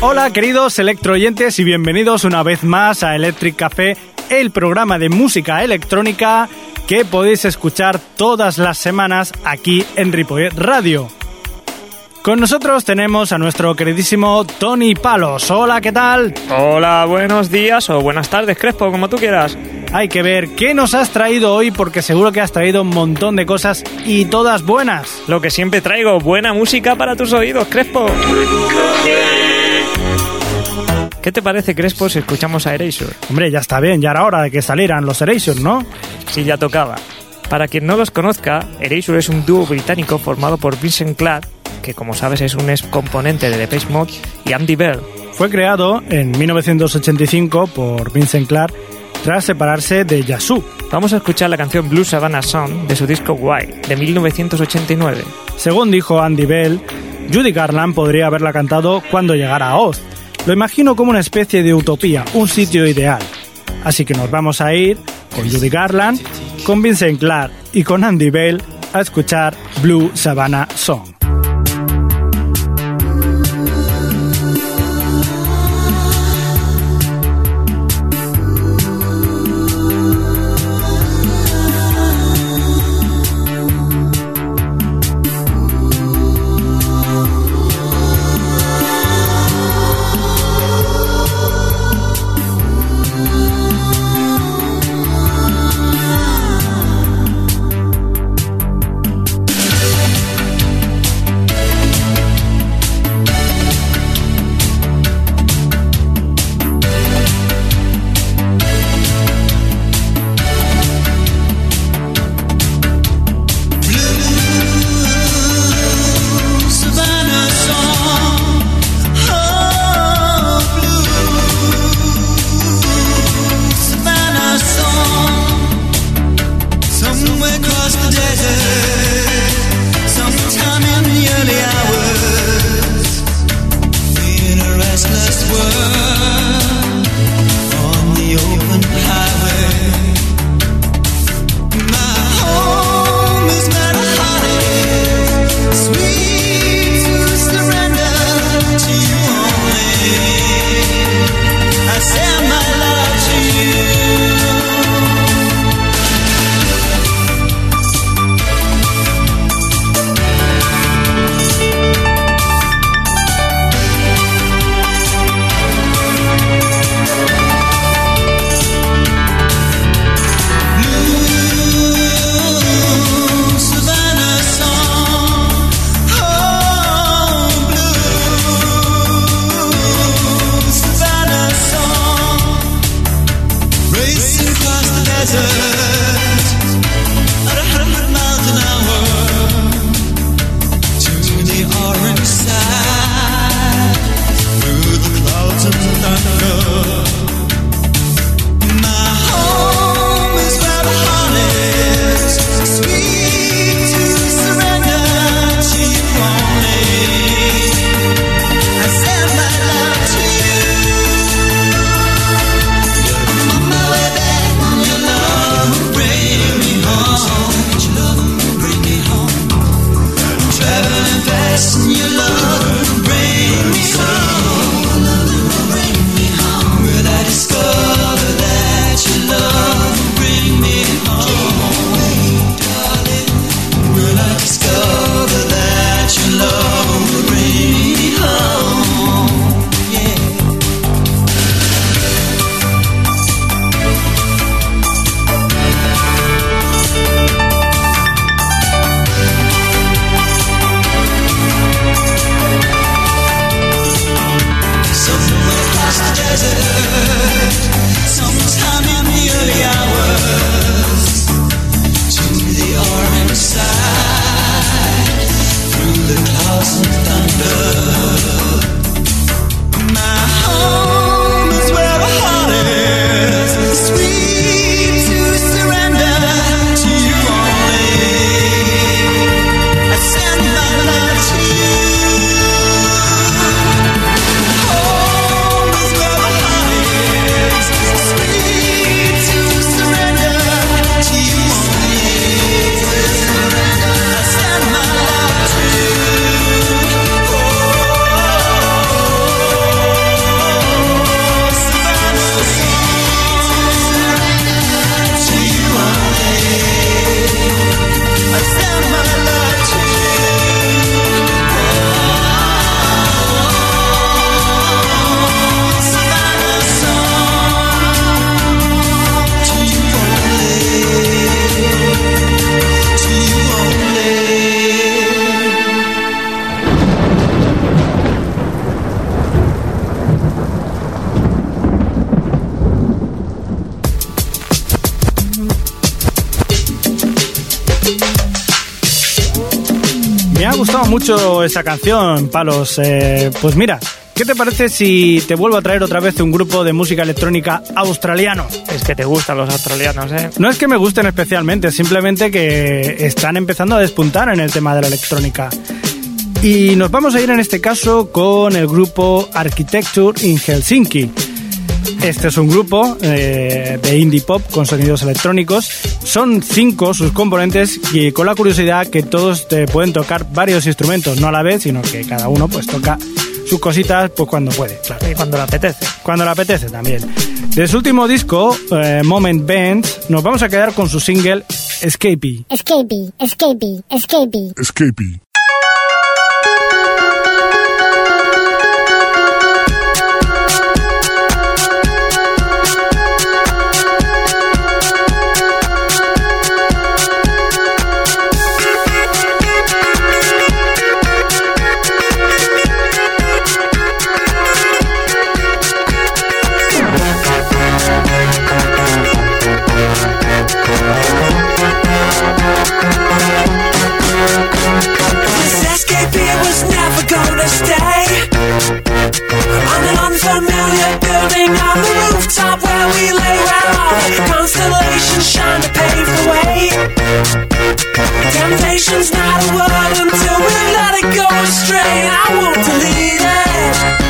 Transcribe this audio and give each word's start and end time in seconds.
Hola 0.00 0.30
queridos 0.32 0.78
electroyentes 0.78 1.58
y 1.58 1.64
bienvenidos 1.64 2.24
una 2.24 2.42
vez 2.42 2.64
más 2.64 3.02
a 3.02 3.16
Electric 3.16 3.56
Café, 3.56 3.96
el 4.28 4.50
programa 4.50 4.98
de 4.98 5.08
música 5.08 5.64
electrónica 5.64 6.48
que 6.86 7.04
podéis 7.04 7.44
escuchar 7.44 7.98
todas 8.16 8.58
las 8.58 8.78
semanas 8.78 9.32
aquí 9.44 9.84
en 9.96 10.12
Ripollet 10.12 10.52
Radio. 10.54 11.08
Con 12.22 12.40
nosotros 12.40 12.84
tenemos 12.84 13.32
a 13.32 13.38
nuestro 13.38 13.74
queridísimo 13.74 14.44
Tony 14.44 14.94
Palos. 14.94 15.50
Hola, 15.50 15.80
¿qué 15.80 15.92
tal? 15.92 16.34
Hola, 16.50 17.04
buenos 17.06 17.50
días 17.50 17.88
o 17.90 18.00
buenas 18.00 18.28
tardes, 18.28 18.58
Crespo, 18.58 18.90
como 18.90 19.08
tú 19.08 19.16
quieras. 19.16 19.56
Hay 19.92 20.08
que 20.08 20.22
ver 20.22 20.54
qué 20.54 20.72
nos 20.72 20.94
has 20.94 21.10
traído 21.10 21.54
hoy 21.54 21.70
porque 21.70 22.00
seguro 22.00 22.32
que 22.32 22.40
has 22.40 22.50
traído 22.50 22.80
un 22.82 22.88
montón 22.88 23.36
de 23.36 23.44
cosas 23.44 23.84
y 24.06 24.24
todas 24.24 24.62
buenas. 24.62 25.22
Lo 25.28 25.40
que 25.40 25.50
siempre 25.50 25.82
traigo, 25.82 26.18
buena 26.18 26.54
música 26.54 26.96
para 26.96 27.14
tus 27.14 27.32
oídos, 27.34 27.68
Crespo. 27.68 28.06
¿Qué 31.20 31.30
te 31.30 31.42
parece, 31.42 31.74
Crespo, 31.74 32.08
si 32.08 32.20
escuchamos 32.20 32.66
a 32.66 32.74
Erasure? 32.74 33.12
Hombre, 33.28 33.50
ya 33.50 33.58
está 33.58 33.80
bien, 33.80 34.00
ya 34.00 34.12
era 34.12 34.24
hora 34.24 34.42
de 34.42 34.50
que 34.50 34.62
salieran 34.62 35.04
los 35.04 35.20
Erasure, 35.20 35.60
¿no? 35.60 35.84
Sí, 36.30 36.42
ya 36.42 36.56
tocaba. 36.56 36.96
Para 37.50 37.68
quien 37.68 37.86
no 37.86 37.96
los 37.96 38.10
conozca, 38.10 38.66
Erasure 38.80 39.18
es 39.18 39.28
un 39.28 39.44
dúo 39.44 39.66
británico 39.66 40.18
formado 40.18 40.56
por 40.56 40.80
Vincent 40.80 41.18
Clark 41.18 41.46
que 41.82 41.94
como 41.94 42.14
sabes 42.14 42.40
es 42.40 42.54
un 42.54 42.70
ex 42.70 42.82
componente 42.82 43.50
de 43.50 43.58
Depeche 43.58 43.88
Mode, 43.90 44.12
y 44.46 44.52
Andy 44.52 44.76
Bell. 44.76 45.00
Fue 45.32 45.50
creado 45.50 46.02
en 46.08 46.30
1985 46.30 47.66
por 47.66 48.12
Vincent 48.12 48.48
Clark 48.48 48.72
tras 49.22 49.44
separarse 49.44 50.04
de 50.04 50.22
Yazoo. 50.22 50.62
Vamos 50.90 51.12
a 51.12 51.18
escuchar 51.18 51.50
la 51.50 51.56
canción 51.56 51.88
Blue 51.88 52.04
Savannah 52.04 52.42
Song 52.42 52.86
de 52.86 52.96
su 52.96 53.06
disco 53.06 53.32
White 53.32 53.88
de 53.88 53.96
1989. 53.96 55.22
Según 55.56 55.90
dijo 55.90 56.20
Andy 56.20 56.46
Bell, 56.46 56.80
Judy 57.32 57.52
Garland 57.52 57.94
podría 57.94 58.26
haberla 58.26 58.52
cantado 58.52 59.02
cuando 59.10 59.34
llegara 59.34 59.70
a 59.70 59.78
Oz. 59.78 60.00
Lo 60.46 60.52
imagino 60.52 60.96
como 60.96 61.10
una 61.10 61.20
especie 61.20 61.62
de 61.62 61.72
utopía, 61.72 62.24
un 62.34 62.48
sitio 62.48 62.86
ideal. 62.86 63.22
Así 63.84 64.04
que 64.04 64.14
nos 64.14 64.30
vamos 64.30 64.60
a 64.60 64.74
ir 64.74 64.98
con 65.34 65.48
Judy 65.48 65.68
Garland, 65.68 66.20
con 66.64 66.82
Vincent 66.82 67.18
Clark 67.18 67.52
y 67.72 67.84
con 67.84 68.04
Andy 68.04 68.30
Bell 68.30 68.62
a 68.92 69.00
escuchar 69.00 69.54
Blue 69.82 70.10
Savannah 70.14 70.68
Song. 70.74 71.11
Mucho 341.02 341.42
esta 341.42 341.64
canción, 341.64 342.28
Palos. 342.28 342.78
Eh, 342.78 343.30
pues 343.40 343.56
mira, 343.56 343.80
¿Qué 344.14 344.26
te 344.26 344.36
parece 344.36 344.68
si 344.68 345.22
te 345.26 345.34
vuelvo 345.34 345.56
a 345.56 345.62
traer 345.62 345.82
otra 345.82 345.98
vez 345.98 346.20
un 346.20 346.30
grupo 346.30 346.62
de 346.62 346.74
música 346.74 347.02
electrónica 347.02 347.62
australiano? 347.74 348.46
Es 348.72 348.84
que 348.84 348.94
te 348.94 349.04
gustan 349.04 349.38
los 349.38 349.50
australianos, 349.50 350.12
¿eh? 350.12 350.30
No 350.38 350.50
es 350.50 350.58
que 350.58 350.68
me 350.68 350.76
gusten 350.76 351.06
especialmente, 351.06 351.72
simplemente 351.72 352.30
que 352.30 353.04
están 353.06 353.38
empezando 353.38 353.74
a 353.74 353.80
despuntar 353.80 354.28
en 354.28 354.38
el 354.38 354.52
tema 354.52 354.74
de 354.76 354.82
la 354.82 354.88
electrónica. 354.88 355.48
Y 356.42 356.76
nos 356.76 356.90
vamos 356.90 357.14
a 357.14 357.20
ir 357.22 357.30
en 357.30 357.40
este 357.40 357.60
caso 357.60 358.12
con 358.12 358.54
el 358.54 358.66
grupo 358.66 359.28
Architecture 359.32 360.12
in 360.24 360.38
Helsinki. 360.38 361.10
Este 362.02 362.28
es 362.28 362.36
un 362.36 362.48
grupo 362.48 362.98
eh, 363.00 363.78
de 363.82 363.98
indie 363.98 364.20
pop 364.20 364.42
con 364.52 364.66
sonidos 364.66 365.02
electrónicos. 365.02 365.91
Son 366.12 366.42
cinco 366.42 366.92
sus 366.92 367.10
componentes 367.12 367.80
y 367.94 368.12
con 368.12 368.26
la 368.26 368.34
curiosidad 368.34 368.86
que 368.86 369.02
todos 369.02 369.48
te 369.48 369.66
pueden 369.66 369.94
tocar 369.94 370.30
varios 370.30 370.66
instrumentos, 370.66 371.18
no 371.18 371.28
a 371.28 371.32
la 371.32 371.42
vez, 371.42 371.62
sino 371.62 371.80
que 371.80 372.04
cada 372.04 372.28
uno 372.28 372.48
pues 372.48 372.66
toca 372.66 372.98
sus 373.48 373.58
cositas 373.58 374.10
pues 374.14 374.28
cuando 374.28 374.50
puede, 374.50 374.78
claro. 374.86 375.10
Y 375.10 375.14
cuando 375.14 375.38
le 375.38 375.44
apetece. 375.44 375.86
Cuando 376.02 376.26
le 376.26 376.32
apetece 376.32 376.68
también. 376.68 377.00
De 377.54 377.66
su 377.66 377.78
último 377.78 378.06
disco, 378.06 378.54
eh, 378.72 379.00
Moment 379.02 379.46
Bands, 379.46 380.10
nos 380.10 380.22
vamos 380.22 380.42
a 380.42 380.50
quedar 380.50 380.74
con 380.74 380.86
su 380.86 381.00
single 381.00 381.44
Escapee. 381.80 382.44
Escapee, 382.50 383.10
Escapee, 383.18 383.82
Escapee. 383.88 384.52
Escapee. 384.58 385.31
top 422.34 422.62
where 422.62 422.86
we 422.88 423.12
lay 423.12 423.36
round. 423.44 424.12
Constellations 424.32 425.26
shine 425.28 425.60
to 425.60 425.68
pave 425.68 426.08
the 426.16 426.24
way. 426.30 426.70
Temptation's 428.32 429.12
not 429.12 429.38
a 429.42 429.54
word 429.54 429.92
until 430.04 430.38
we 430.40 430.58
let 430.76 430.94
it 431.00 431.08
go 431.14 431.26
astray. 431.44 432.08
I 432.08 432.24
won't 432.36 432.64
delete 432.64 433.20
it. 433.20 434.01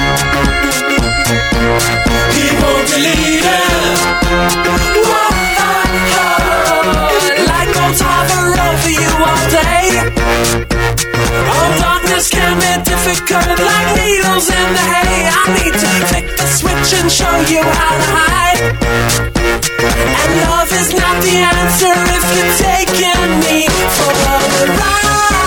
Cutting 13.28 13.64
like 13.64 13.88
needles 13.96 14.48
in 14.48 14.68
the 14.76 14.84
hay. 14.92 15.28
I 15.30 15.42
need 15.58 15.74
to 15.74 15.88
flick 16.08 16.26
the 16.36 16.46
switch 16.46 16.90
and 17.00 17.10
show 17.10 17.34
you 17.52 17.62
how 17.62 17.94
to 18.02 18.08
hide. 18.18 18.60
And 20.20 20.30
love 20.46 20.70
is 20.72 20.90
not 20.94 21.16
the 21.22 21.36
answer 21.38 21.94
if 22.16 22.24
you're 22.34 22.54
taking 22.66 23.30
me 23.46 23.68
for 23.96 24.12
a 24.12 24.66
ride. 24.78 25.41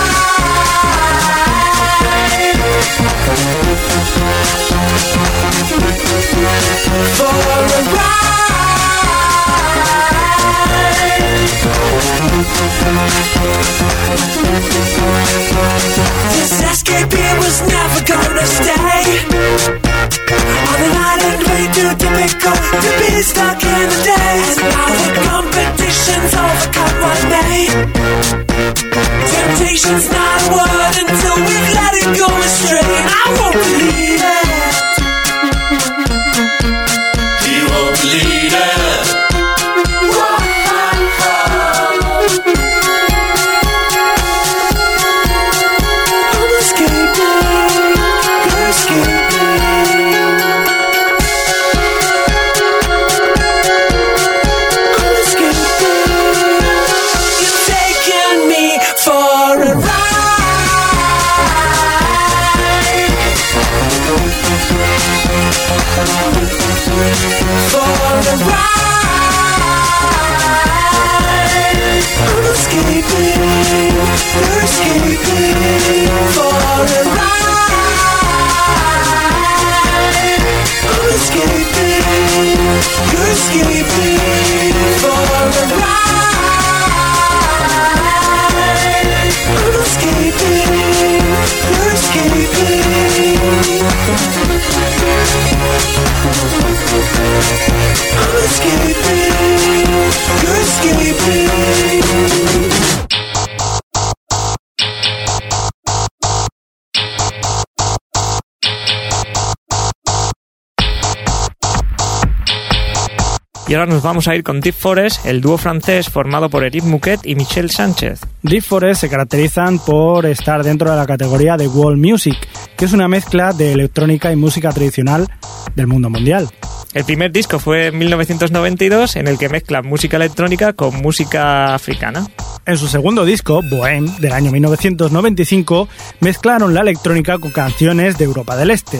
Y 113.68 113.74
ahora 113.74 113.86
nos 113.86 114.02
vamos 114.02 114.28
a 114.28 114.36
ir 114.36 114.44
con 114.44 114.60
Deep 114.60 114.74
Forest, 114.74 115.26
el 115.26 115.40
dúo 115.40 115.58
francés 115.58 116.08
formado 116.08 116.48
por 116.48 116.62
Eric 116.62 116.84
Mouquet 116.84 117.18
y 117.24 117.34
Michel 117.34 117.68
Sánchez. 117.68 118.20
Deep 118.42 118.62
Forest 118.62 119.00
se 119.00 119.08
caracterizan 119.08 119.80
por 119.80 120.24
estar 120.24 120.62
dentro 120.62 120.88
de 120.88 120.96
la 120.96 121.04
categoría 121.04 121.56
de 121.56 121.66
World 121.66 121.98
Music, 121.98 122.36
que 122.76 122.84
es 122.84 122.92
una 122.92 123.08
mezcla 123.08 123.52
de 123.52 123.72
electrónica 123.72 124.30
y 124.30 124.36
música 124.36 124.70
tradicional 124.70 125.26
del 125.74 125.88
mundo 125.88 126.10
mundial. 126.10 126.48
El 126.96 127.04
primer 127.04 127.30
disco 127.30 127.58
fue 127.58 127.88
en 127.88 127.98
1992, 127.98 129.16
en 129.16 129.28
el 129.28 129.36
que 129.36 129.50
mezclan 129.50 129.86
música 129.86 130.16
electrónica 130.16 130.72
con 130.72 130.96
música 131.02 131.74
africana. 131.74 132.26
En 132.64 132.78
su 132.78 132.88
segundo 132.88 133.26
disco, 133.26 133.60
Bohème, 133.60 134.16
del 134.16 134.32
año 134.32 134.50
1995, 134.50 135.90
mezclaron 136.20 136.72
la 136.72 136.80
electrónica 136.80 137.36
con 137.36 137.50
canciones 137.50 138.16
de 138.16 138.24
Europa 138.24 138.56
del 138.56 138.70
Este. 138.70 138.98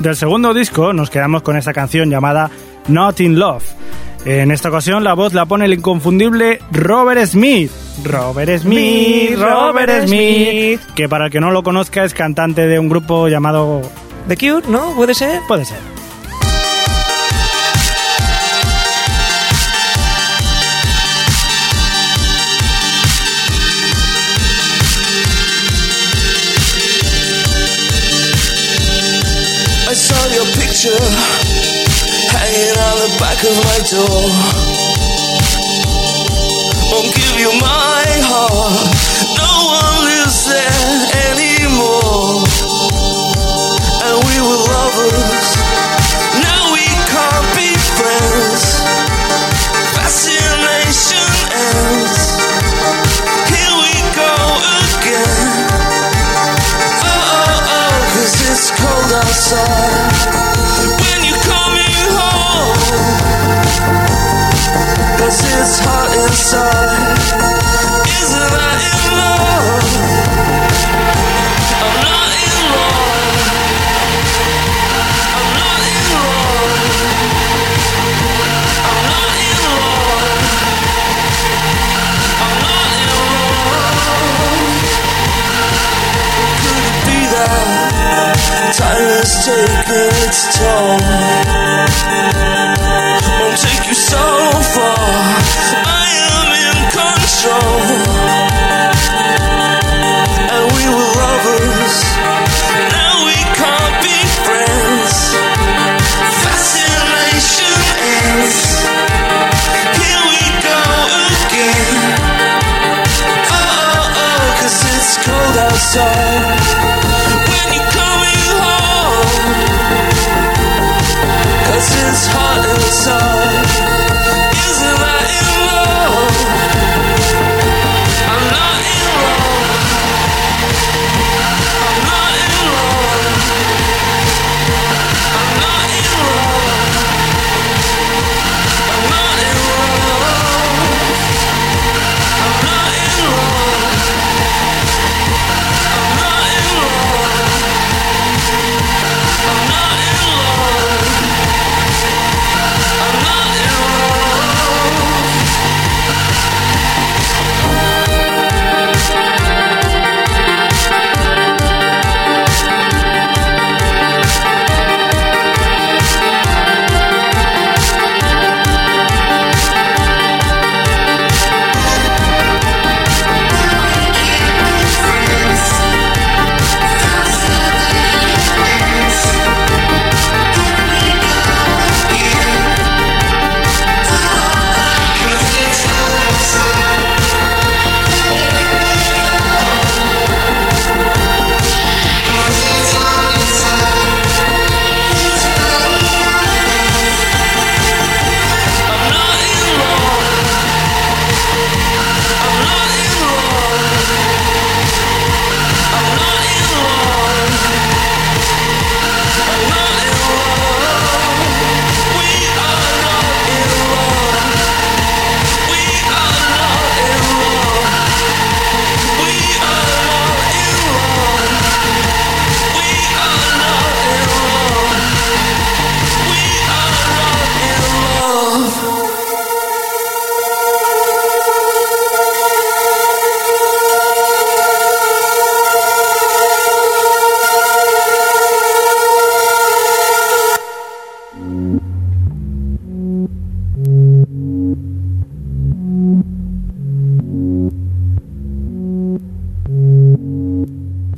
Del 0.00 0.16
segundo 0.16 0.52
disco 0.52 0.92
nos 0.92 1.10
quedamos 1.10 1.42
con 1.42 1.56
esta 1.56 1.72
canción 1.72 2.10
llamada 2.10 2.50
Not 2.88 3.20
in 3.20 3.38
Love. 3.38 3.64
En 4.24 4.50
esta 4.50 4.68
ocasión 4.68 5.04
la 5.04 5.14
voz 5.14 5.32
la 5.32 5.46
pone 5.46 5.64
el 5.66 5.74
inconfundible 5.74 6.60
Robert 6.72 7.24
Smith. 7.26 7.70
Robert 8.04 8.58
Smith, 8.58 9.38
Robert 9.38 10.06
Smith, 10.06 10.80
que 10.94 11.08
para 11.08 11.26
el 11.26 11.30
que 11.30 11.40
no 11.40 11.50
lo 11.50 11.62
conozca 11.62 12.04
es 12.04 12.12
cantante 12.12 12.66
de 12.66 12.78
un 12.78 12.88
grupo 12.88 13.28
llamado... 13.28 13.82
The 14.28 14.36
Cure, 14.36 14.66
¿no? 14.68 14.92
¿Puede 14.96 15.14
ser? 15.14 15.40
Puede 15.46 15.64
ser. 15.64 15.95
Picture 30.86 31.10
hanging 32.30 32.78
on 32.78 32.96
the 33.02 33.10
back 33.18 33.38
of 33.42 33.54
my 33.66 33.78
door. 33.90 34.22
Won't 36.90 37.14
give 37.14 37.36
you 37.38 37.50
my 37.58 38.04
heart. 38.30 38.94
No 39.34 39.52
one 39.66 39.96
lives 40.06 40.46
there 40.46 40.86
anymore. 41.30 42.46
And 44.06 44.16
we 44.26 44.36
were 44.38 44.62
lovers. 44.62 45.46
Now 46.38 46.70
we 46.70 46.86
can't 47.10 47.48
be 47.58 47.74
friends. 47.98 48.62
Fascination 49.98 51.30
ends. 51.50 52.22
Here 53.50 53.74
we 53.82 53.94
go 54.14 54.34
again. 54.86 55.66
Oh, 57.02 57.10
oh, 57.10 57.74
oh, 57.74 58.22
it's 58.22 58.70
cold 58.70 59.12
outside. 59.12 59.85
Taken 89.44 90.08
its 90.24 90.58
toll? 90.58 90.96
Won't 93.38 93.58
take 93.60 93.84
you 93.88 93.94
so 93.94 94.24
far. 94.74 94.96
I 95.84 96.06
am 96.32 96.48
in 96.66 96.78
control. 96.96 97.80
And 100.56 100.64
we 100.76 100.84
were 100.88 101.10
lovers. 101.20 101.96
Now 102.96 103.14
we 103.28 103.36
can't 103.60 103.96
be 104.00 104.16
friends. 104.46 105.14
Fascination 106.42 107.76
ends. 108.16 108.58
Here 110.00 110.22
we 110.32 110.42
go 110.64 110.80
again. 111.44 111.96
Oh, 113.52 113.60
oh, 113.84 114.22
oh, 114.24 114.44
cause 114.60 114.80
it's 114.96 115.12
cold 115.24 115.56
outside. 115.68 116.85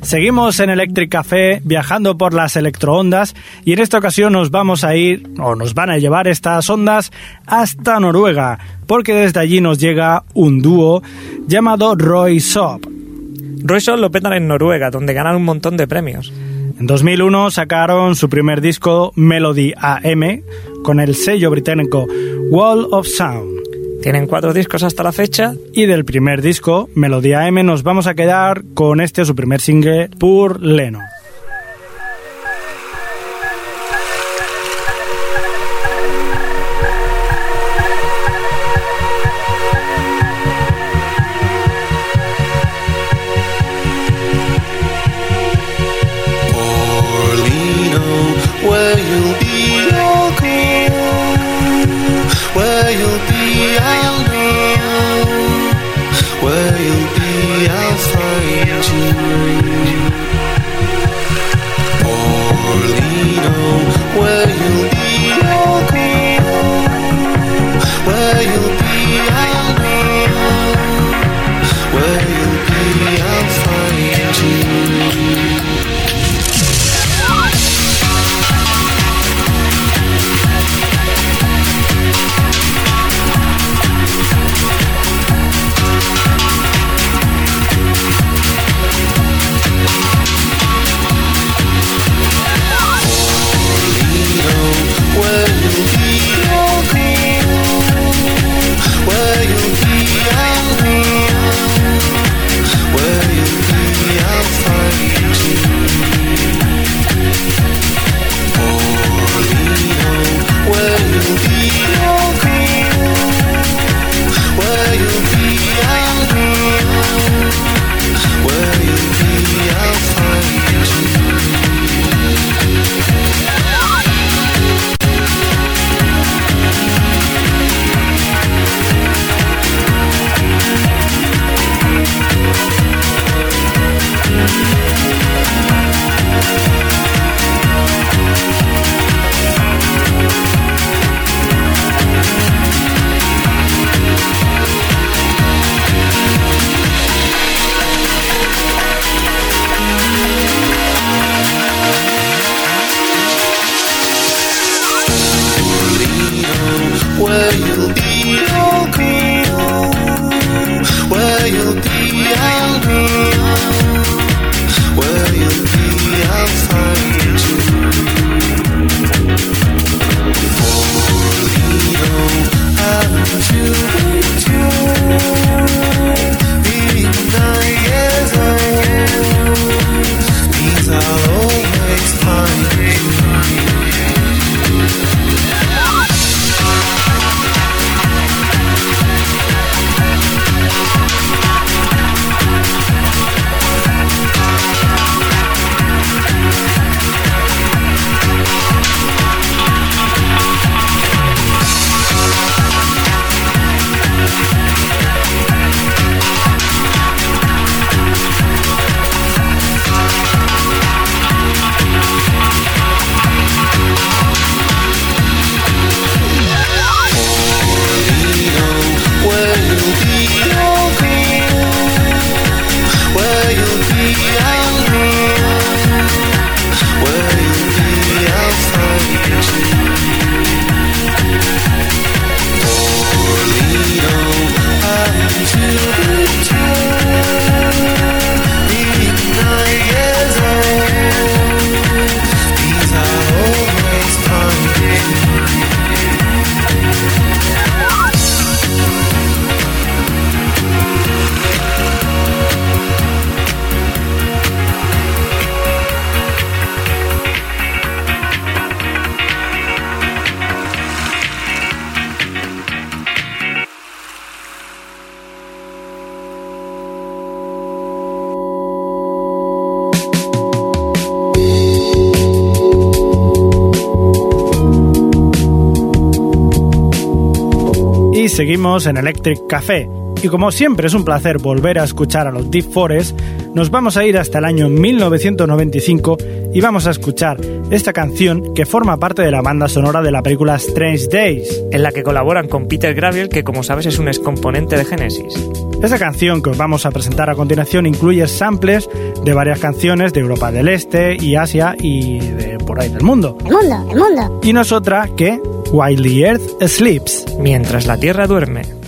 Seguimos 0.09 0.59
en 0.59 0.71
Electric 0.71 1.11
Café 1.11 1.61
viajando 1.63 2.17
por 2.17 2.33
las 2.33 2.55
electroondas 2.55 3.35
y 3.63 3.73
en 3.73 3.79
esta 3.79 3.99
ocasión 3.99 4.33
nos 4.33 4.49
vamos 4.49 4.83
a 4.83 4.95
ir 4.95 5.29
o 5.37 5.53
nos 5.53 5.75
van 5.75 5.91
a 5.91 5.99
llevar 5.99 6.27
estas 6.27 6.67
ondas 6.67 7.11
hasta 7.45 7.99
Noruega 7.99 8.57
porque 8.87 9.13
desde 9.13 9.39
allí 9.39 9.61
nos 9.61 9.77
llega 9.77 10.23
un 10.33 10.63
dúo 10.63 11.03
llamado 11.45 11.93
Roy 11.93 12.39
Sop. 12.39 12.87
Royson 13.63 14.01
lo 14.01 14.09
petan 14.09 14.33
en 14.33 14.47
Noruega, 14.47 14.89
donde 14.89 15.13
ganan 15.13 15.35
un 15.35 15.45
montón 15.45 15.77
de 15.77 15.87
premios. 15.87 16.33
En 16.79 16.87
2001 16.87 17.51
sacaron 17.51 18.15
su 18.15 18.29
primer 18.29 18.61
disco 18.61 19.13
Melody 19.15 19.75
AM 19.77 20.41
con 20.83 20.99
el 20.99 21.13
sello 21.13 21.51
británico 21.51 22.07
Wall 22.49 22.87
of 22.89 23.05
Sound. 23.05 23.68
Tienen 24.01 24.27
cuatro 24.27 24.53
discos 24.53 24.83
hasta 24.83 25.03
la 25.03 25.11
fecha. 25.11 25.53
Y 25.73 25.85
del 25.85 26.05
primer 26.05 26.41
disco, 26.41 26.89
Melodía 26.95 27.47
M, 27.47 27.63
nos 27.63 27.83
vamos 27.83 28.07
a 28.07 28.15
quedar 28.15 28.63
con 28.73 29.01
este 29.01 29.25
su 29.25 29.35
primer 29.35 29.59
single, 29.59 30.09
Pur 30.09 30.61
Leno. 30.61 31.01
Seguimos 278.49 278.87
en 278.87 278.97
Electric 278.97 279.45
Café. 279.47 279.87
Y 280.23 280.27
como 280.27 280.51
siempre 280.51 280.87
es 280.87 280.95
un 280.95 281.05
placer 281.05 281.37
volver 281.37 281.77
a 281.77 281.83
escuchar 281.83 282.25
a 282.25 282.31
los 282.31 282.49
Deep 282.49 282.71
Forest, 282.71 283.15
nos 283.53 283.69
vamos 283.69 283.95
a 283.95 284.03
ir 284.05 284.17
hasta 284.17 284.39
el 284.39 284.45
año 284.45 284.69
1995 284.69 286.17
y 286.51 286.59
vamos 286.59 286.87
a 286.87 286.89
escuchar 286.89 287.37
esta 287.69 287.93
canción 287.93 288.55
que 288.55 288.65
forma 288.65 288.97
parte 288.97 289.21
de 289.21 289.29
la 289.29 289.43
banda 289.43 289.67
sonora 289.67 290.01
de 290.01 290.11
la 290.11 290.23
película 290.23 290.55
Strange 290.55 291.09
Days. 291.11 291.63
en 291.71 291.83
la 291.83 291.91
que 291.91 292.01
colaboran 292.01 292.47
con 292.47 292.67
Peter 292.67 292.95
Gabriel, 292.95 293.29
que 293.29 293.43
como 293.43 293.61
sabes 293.61 293.85
es 293.85 293.99
un 293.99 294.07
excomponente 294.07 294.77
de 294.77 294.85
Genesis. 294.85 295.47
Esta 295.83 295.99
canción 295.99 296.41
que 296.41 296.49
os 296.49 296.57
vamos 296.57 296.87
a 296.87 296.91
presentar 296.91 297.29
a 297.29 297.35
continuación 297.35 297.85
incluye 297.85 298.27
samples 298.27 298.89
de 299.23 299.33
varias 299.35 299.59
canciones 299.59 300.11
de 300.11 300.21
Europa 300.21 300.51
del 300.51 300.69
Este 300.69 301.15
y 301.23 301.35
Asia 301.35 301.75
y 301.79 302.19
de 302.19 302.57
por 302.57 302.79
ahí 302.81 302.89
del 302.89 303.03
mundo. 303.03 303.37
El 303.45 303.53
mundo, 303.53 303.91
el 303.91 303.99
mundo. 303.99 304.39
Y 304.41 304.53
no 304.53 304.61
es 304.61 304.71
otra 304.71 305.07
que 305.15 305.39
While 305.71 306.01
the 306.01 306.25
Earth 306.25 306.67
Sleeps. 306.67 307.25
Mientras 307.37 307.85
la 307.85 307.95
Tierra 307.97 308.25
duerme. 308.25 308.78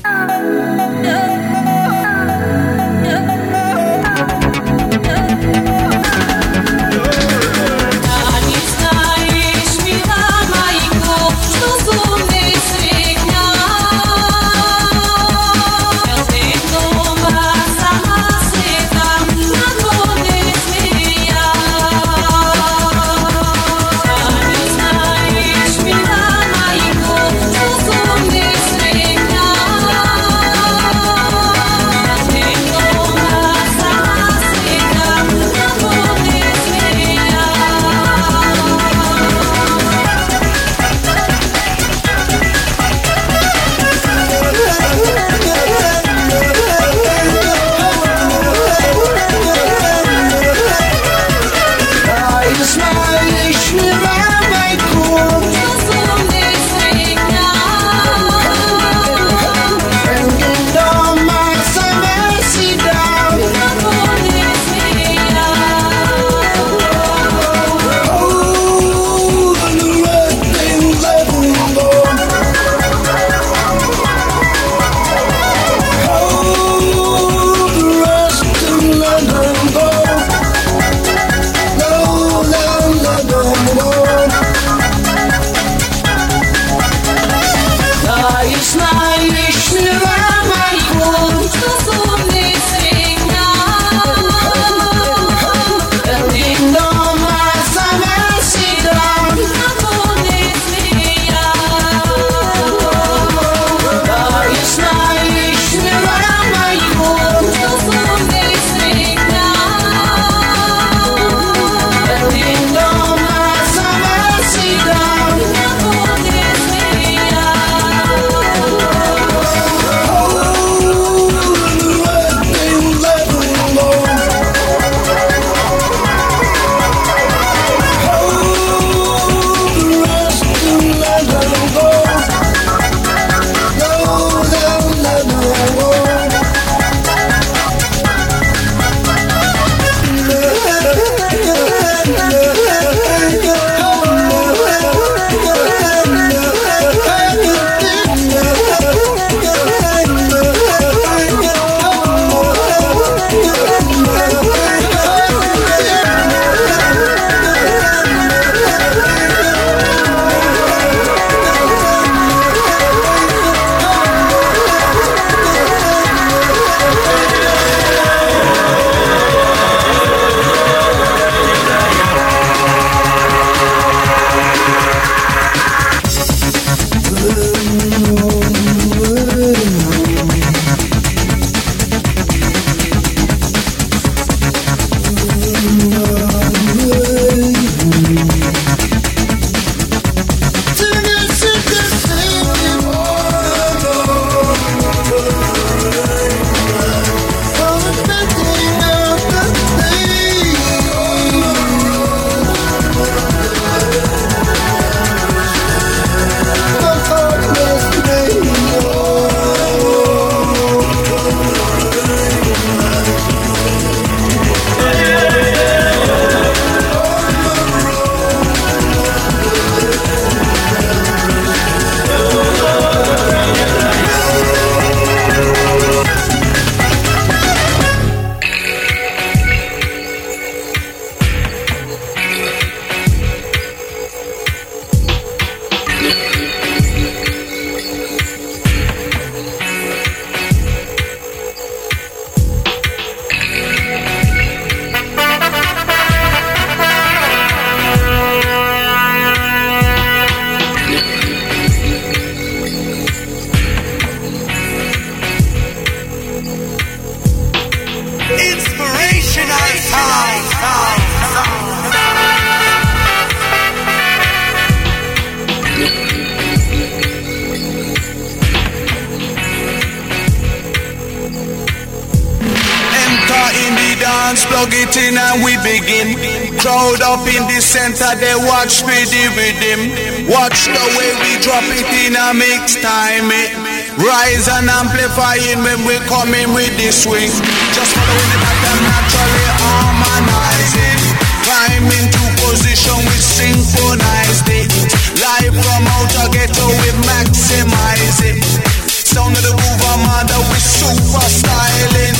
dynamics, 282.31 282.75
time 282.79 283.27
it. 283.31 283.51
Rise 283.99 284.47
and 284.47 284.69
amplifying 284.69 285.59
when 285.63 285.83
we 285.85 285.99
coming 286.07 286.53
with 286.53 286.71
the 286.79 286.91
swing. 286.91 287.27
Just 287.75 287.91
following 287.91 288.31
the 288.31 288.39
pattern 288.39 288.79
naturally 288.87 289.47
harmonizing. 289.59 291.01
Climb 291.43 291.91
into 291.91 292.23
position 292.39 292.95
we 293.03 293.17
synchronized 293.19 294.47
it. 294.47 294.71
Live 295.19 295.55
from 295.59 295.83
outer 295.91 296.31
ghetto 296.31 296.67
we 296.71 296.89
maximize 297.03 298.23
it. 298.23 298.39
Sound 298.87 299.35
of 299.35 299.43
the 299.43 299.51
groove 299.51 299.83
armada 299.91 300.39
we 300.47 300.59
super 300.59 301.27
styling. 301.27 302.15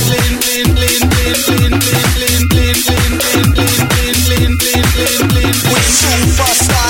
We 5.72 5.80
super 5.80 6.52
styling. 6.52 6.81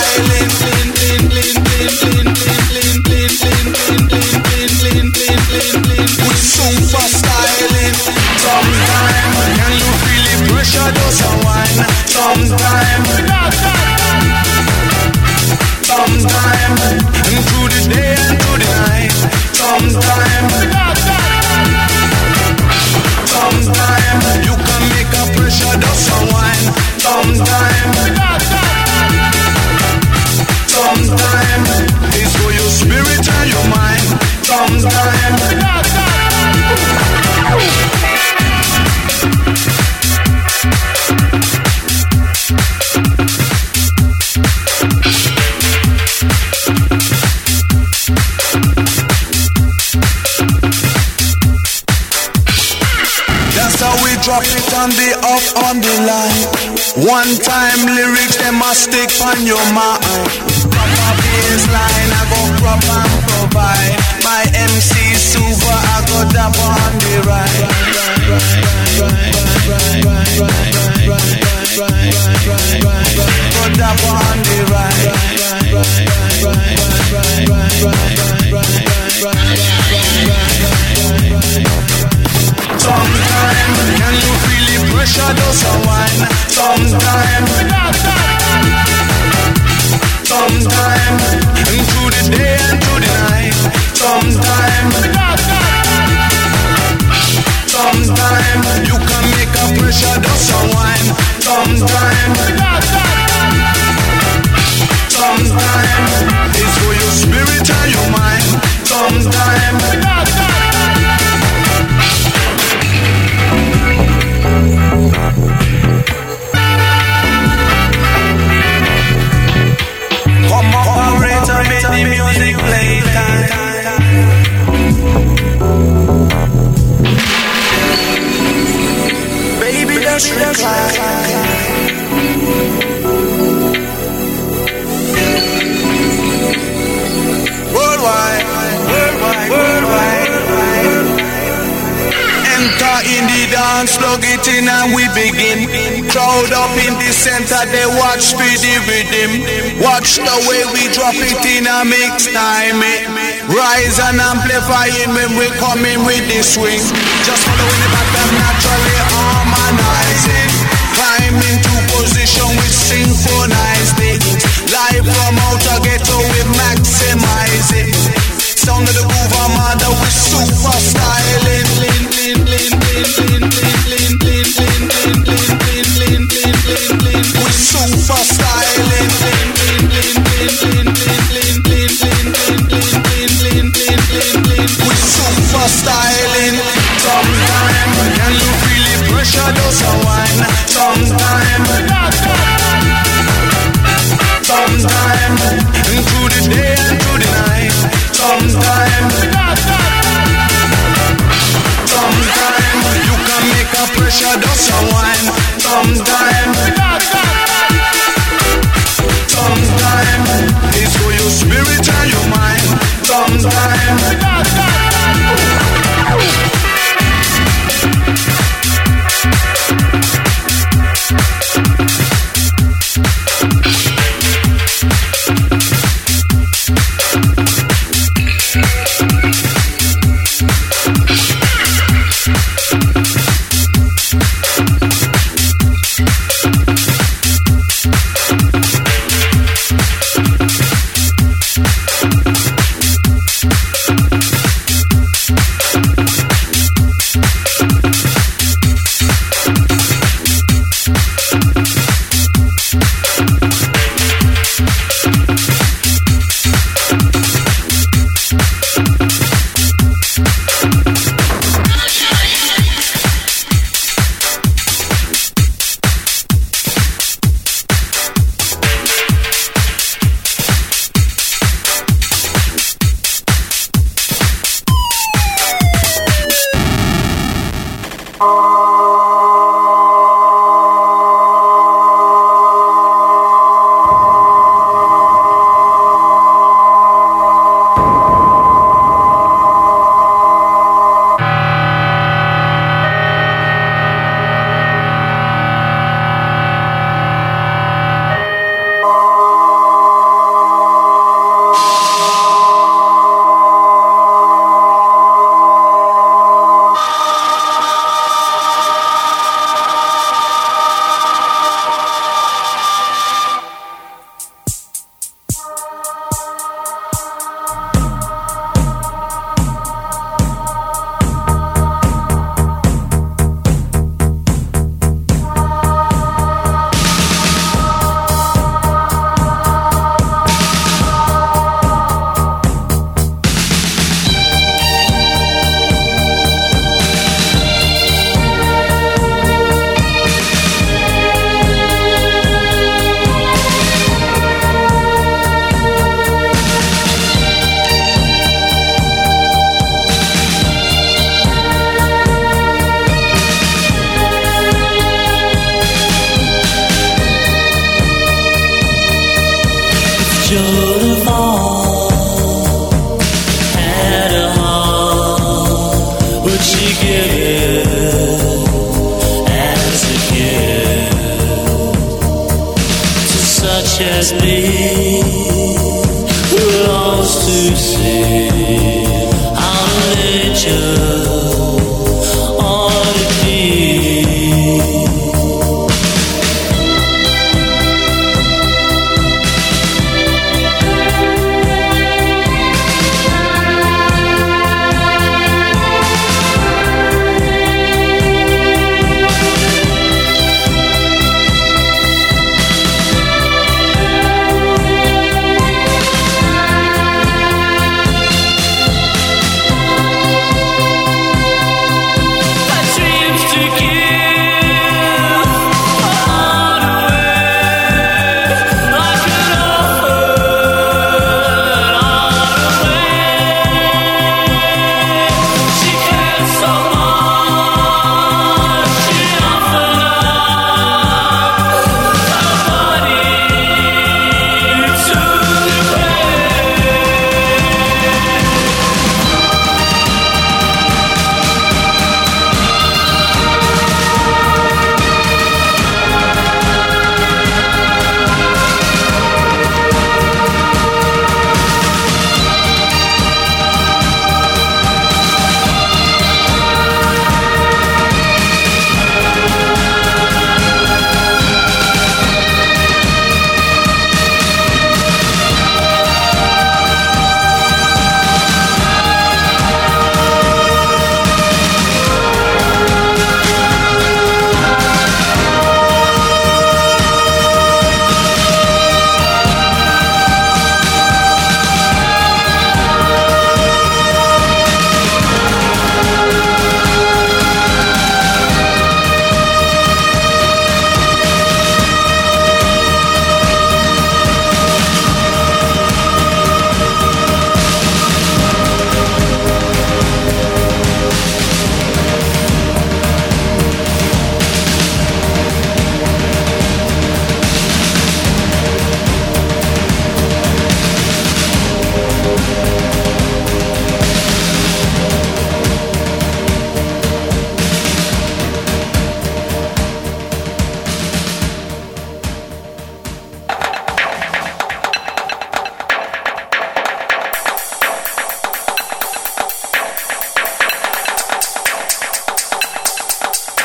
should 99.93 100.24
also 100.24 100.57
wine 100.72 101.12
sometime. 101.40 102.52
begin. 145.15 145.69
Crowd 146.09 146.53
up 146.53 146.73
in 146.81 146.93
the 147.01 147.13
center, 147.13 147.61
they 147.71 147.87
watch 148.01 148.33
for 148.35 148.45
the 148.45 148.75
rhythm. 148.89 149.31
Watch 149.81 150.21
the 150.21 150.37
way 150.49 150.65
we 150.73 150.89
drop 150.93 151.17
it 151.17 151.41
in 151.45 151.65
a 151.69 151.85
mix 151.85 152.29
time. 152.33 152.81
It. 152.81 153.09
Rise 153.49 154.01
and 154.01 154.21
amplifying 154.21 155.13
when 155.17 155.37
we 155.37 155.49
come 155.61 155.85
in 155.85 156.05
with 156.05 156.25
the 156.29 156.43
swing. 156.43 156.81
Just 157.25 157.45
following 157.45 157.81
the 157.81 157.91
pattern 157.93 158.31
naturally 158.37 158.99
harmonizing. 159.13 160.53
Climb 160.97 161.39
into 161.41 161.75
position 161.97 162.49
with 162.59 162.75
synchronized 162.75 163.99
it. 164.01 164.23
Live 164.73 165.07
from 165.07 165.35
outer 165.49 165.79
ghetto, 165.85 166.17
we 166.21 166.41
maximize 166.57 167.71
it. 167.73 167.97
Sound 168.41 168.89
of 168.89 168.95
the 168.95 169.05
groove 169.05 169.35
armada 169.41 169.89
with 169.89 170.13
super 170.13 170.79
styling 170.79 171.83
super 177.63 178.25
styling. 178.25 179.11
Super 185.13 185.69
styling. 185.69 186.57
Can 188.19 188.33
you 188.35 188.51
feel? 188.63 189.15
Pressure 189.15 189.53
does. 189.55 190.72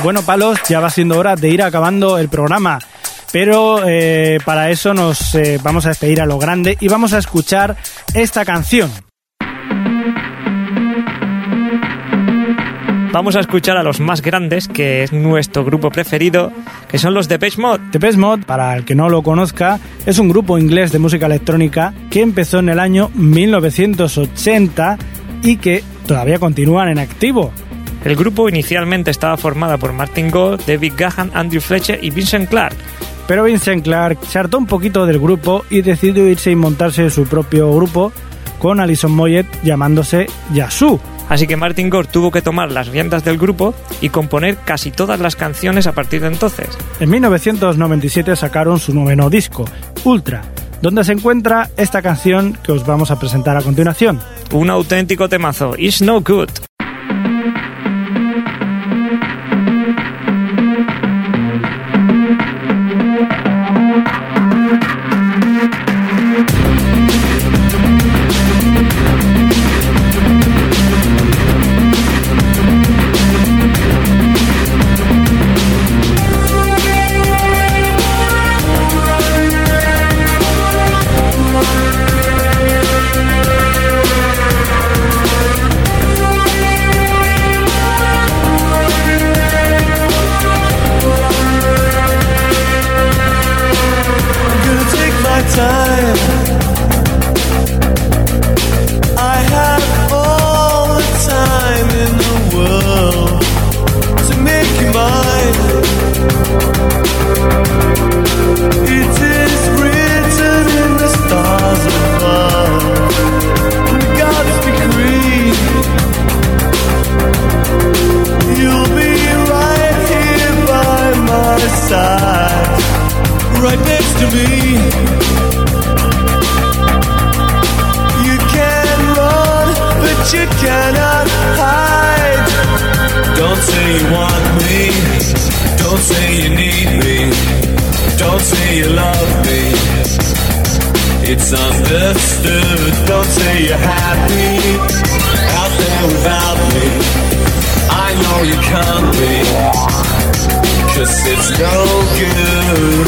Bueno, 0.07 0.21
palos, 0.21 0.57
ya 0.69 0.79
va 0.79 0.89
siendo 0.89 1.19
hora 1.19 1.35
de 1.35 1.49
ir 1.49 1.61
acabando 1.61 2.17
el 2.17 2.29
programa. 2.29 2.79
Pero 3.33 3.81
eh, 3.85 4.37
para 4.45 4.69
eso 4.69 4.93
nos 4.93 5.35
eh, 5.35 5.59
vamos 5.61 5.85
a 5.85 5.89
despedir 5.89 6.21
a 6.21 6.25
lo 6.25 6.39
grande 6.39 6.77
y 6.79 6.87
vamos 6.87 7.11
a 7.11 7.17
escuchar 7.17 7.75
esta 8.13 8.45
canción. 8.45 8.89
Vamos 13.11 13.35
a 13.35 13.41
escuchar 13.41 13.75
a 13.75 13.83
los 13.83 13.99
más 13.99 14.21
grandes, 14.21 14.69
que 14.69 15.03
es 15.03 15.11
nuestro 15.11 15.65
grupo 15.65 15.89
preferido, 15.89 16.53
que 16.87 16.99
son 16.99 17.13
los 17.13 17.27
Depeche 17.27 17.59
Mode. 17.59 17.83
Depeche 17.91 18.17
Mode, 18.17 18.45
para 18.45 18.77
el 18.77 18.85
que 18.85 18.95
no 18.95 19.09
lo 19.09 19.23
conozca, 19.23 19.77
es 20.05 20.19
un 20.19 20.29
grupo 20.29 20.57
inglés 20.57 20.93
de 20.93 20.99
música 20.99 21.25
electrónica 21.25 21.93
que 22.09 22.21
empezó 22.21 22.59
en 22.59 22.69
el 22.69 22.79
año 22.79 23.11
1980 23.13 24.97
y 25.43 25.57
que 25.57 25.83
todavía 26.05 26.39
continúan 26.39 26.87
en 26.87 26.99
activo. 26.99 27.51
El 28.07 28.15
grupo 28.15 28.47
inicialmente 28.47 29.11
estaba 29.11 29.35
formado 29.35 29.77
por 29.77 29.91
Martin 29.91 30.31
Gold, 30.31 30.65
David 30.65 30.93
Gahan, 30.95 31.29
Andrew 31.33 31.59
Fletcher 31.59 32.01
y 32.01 32.09
Vincent 32.09 32.49
Clark. 32.49 32.77
Pero 33.27 33.43
Vincent 33.43 33.83
Clark 33.83 34.19
se 34.25 34.39
hartó 34.39 34.57
un 34.57 34.65
poquito 34.65 35.05
del 35.05 35.19
grupo 35.19 35.65
y 35.69 35.81
decidió 35.81 36.25
irse 36.25 36.49
y 36.49 36.55
montarse 36.55 37.09
su 37.09 37.27
propio 37.27 37.69
grupo 37.75 38.13
con 38.59 38.79
Alison 38.79 39.11
Moyet 39.11 39.45
llamándose 39.61 40.27
Yasu. 40.53 41.01
Así 41.27 41.47
que 41.47 41.57
Martin 41.57 41.89
Gore 41.89 42.07
tuvo 42.07 42.31
que 42.31 42.41
tomar 42.41 42.71
las 42.71 42.87
riendas 42.87 43.25
del 43.25 43.37
grupo 43.37 43.75
y 43.99 44.07
componer 44.07 44.55
casi 44.63 44.89
todas 44.89 45.19
las 45.19 45.35
canciones 45.35 45.85
a 45.85 45.91
partir 45.91 46.21
de 46.21 46.27
entonces. 46.27 46.69
En 47.01 47.09
1997 47.09 48.37
sacaron 48.37 48.79
su 48.79 48.93
noveno 48.93 49.29
disco, 49.29 49.65
Ultra, 50.05 50.43
donde 50.81 51.03
se 51.03 51.11
encuentra 51.11 51.71
esta 51.75 52.01
canción 52.01 52.57
que 52.63 52.71
os 52.71 52.85
vamos 52.85 53.11
a 53.11 53.19
presentar 53.19 53.57
a 53.57 53.61
continuación. 53.61 54.21
Un 54.53 54.69
auténtico 54.69 55.27
temazo, 55.27 55.75
It's 55.77 56.01
No 56.01 56.21
Good. 56.21 56.51
Cannot 130.67 131.27
hide. 131.61 132.47
Don't 133.39 133.61
say 133.69 133.85
you 133.97 134.05
want 134.17 134.45
me. 134.67 134.81
Don't 135.83 136.03
say 136.11 136.25
you 136.41 136.49
need 136.63 136.89
me. 137.05 137.17
Don't 138.23 138.43
say 138.51 138.67
you 138.79 138.89
love 139.03 139.31
me. 139.47 139.61
It's 141.31 141.49
understood. 141.67 142.91
Don't 143.11 143.31
say 143.39 143.53
you're 143.67 143.85
happy 143.95 144.51
out 145.61 145.73
there 145.81 146.03
without 146.11 146.59
me. 146.75 146.87
I 148.05 148.09
know 148.23 148.37
you 148.51 148.59
can't 148.71 149.09
be. 149.19 149.35
Cause 150.93 151.15
it's 151.33 151.49
no 151.63 151.77
good. 152.19 153.07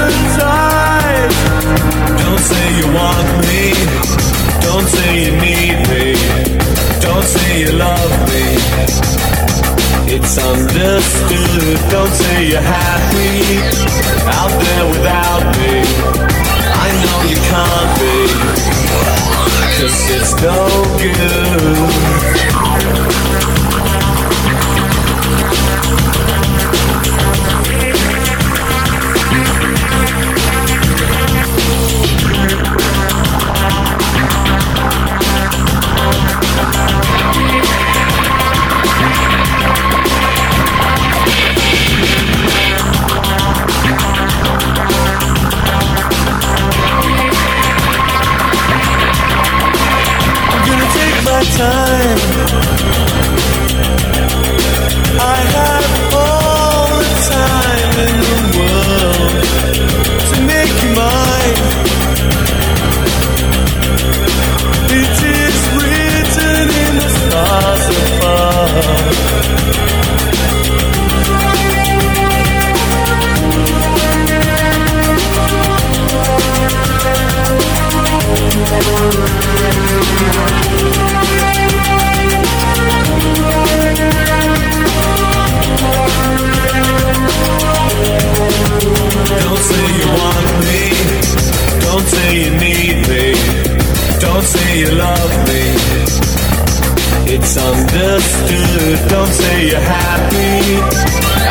understood. 98.41 99.09
Don't 99.09 99.27
say 99.27 99.67
you're 99.69 99.79
happy 99.79 100.81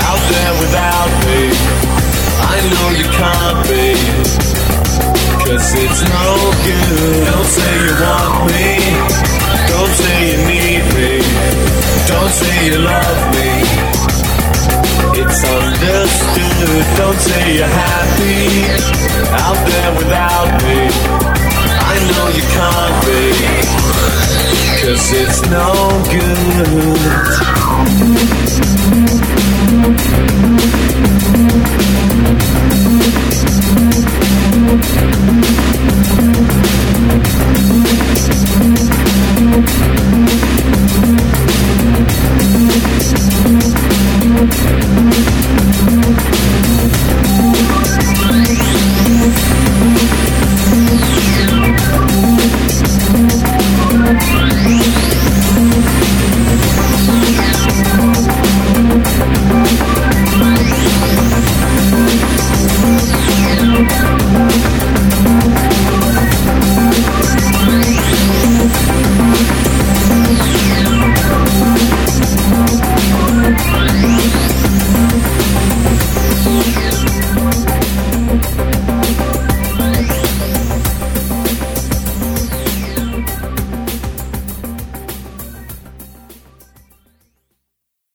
out 0.09 0.23
there 0.33 0.55
without 0.63 1.13
me. 1.27 1.43
I 2.41 2.57
know 2.71 2.87
you 3.01 3.09
can't 3.21 3.61
be. 3.71 3.87
Cause 5.45 5.69
it's 5.75 6.03
no 6.15 6.29
good. 6.67 7.27
Don't 7.31 7.51
say 7.57 7.73
you 7.87 7.95
want 8.03 8.35
me. 8.51 8.71
Don't 9.71 9.95
say 10.03 10.17
you 10.31 10.39
need 10.51 10.85
me. 10.97 11.13
Don't 12.11 12.33
say 12.41 12.57
you 12.67 12.79
love 12.79 13.21
me. 13.37 13.51
It's 15.21 15.41
understood. 15.45 16.85
Don't 16.97 17.19
say 17.19 17.43
you're 17.57 17.67
happy 17.67 18.47
out 19.47 19.61
there 19.69 19.93
without 19.99 20.51
me. 20.65 20.81
I 21.91 21.97
know 22.11 22.27
you 22.39 22.45
can't 22.55 22.97
be, 23.07 24.50
Cause 24.81 25.13
it's 25.13 25.43
no 25.51 26.03
good. 26.11 27.61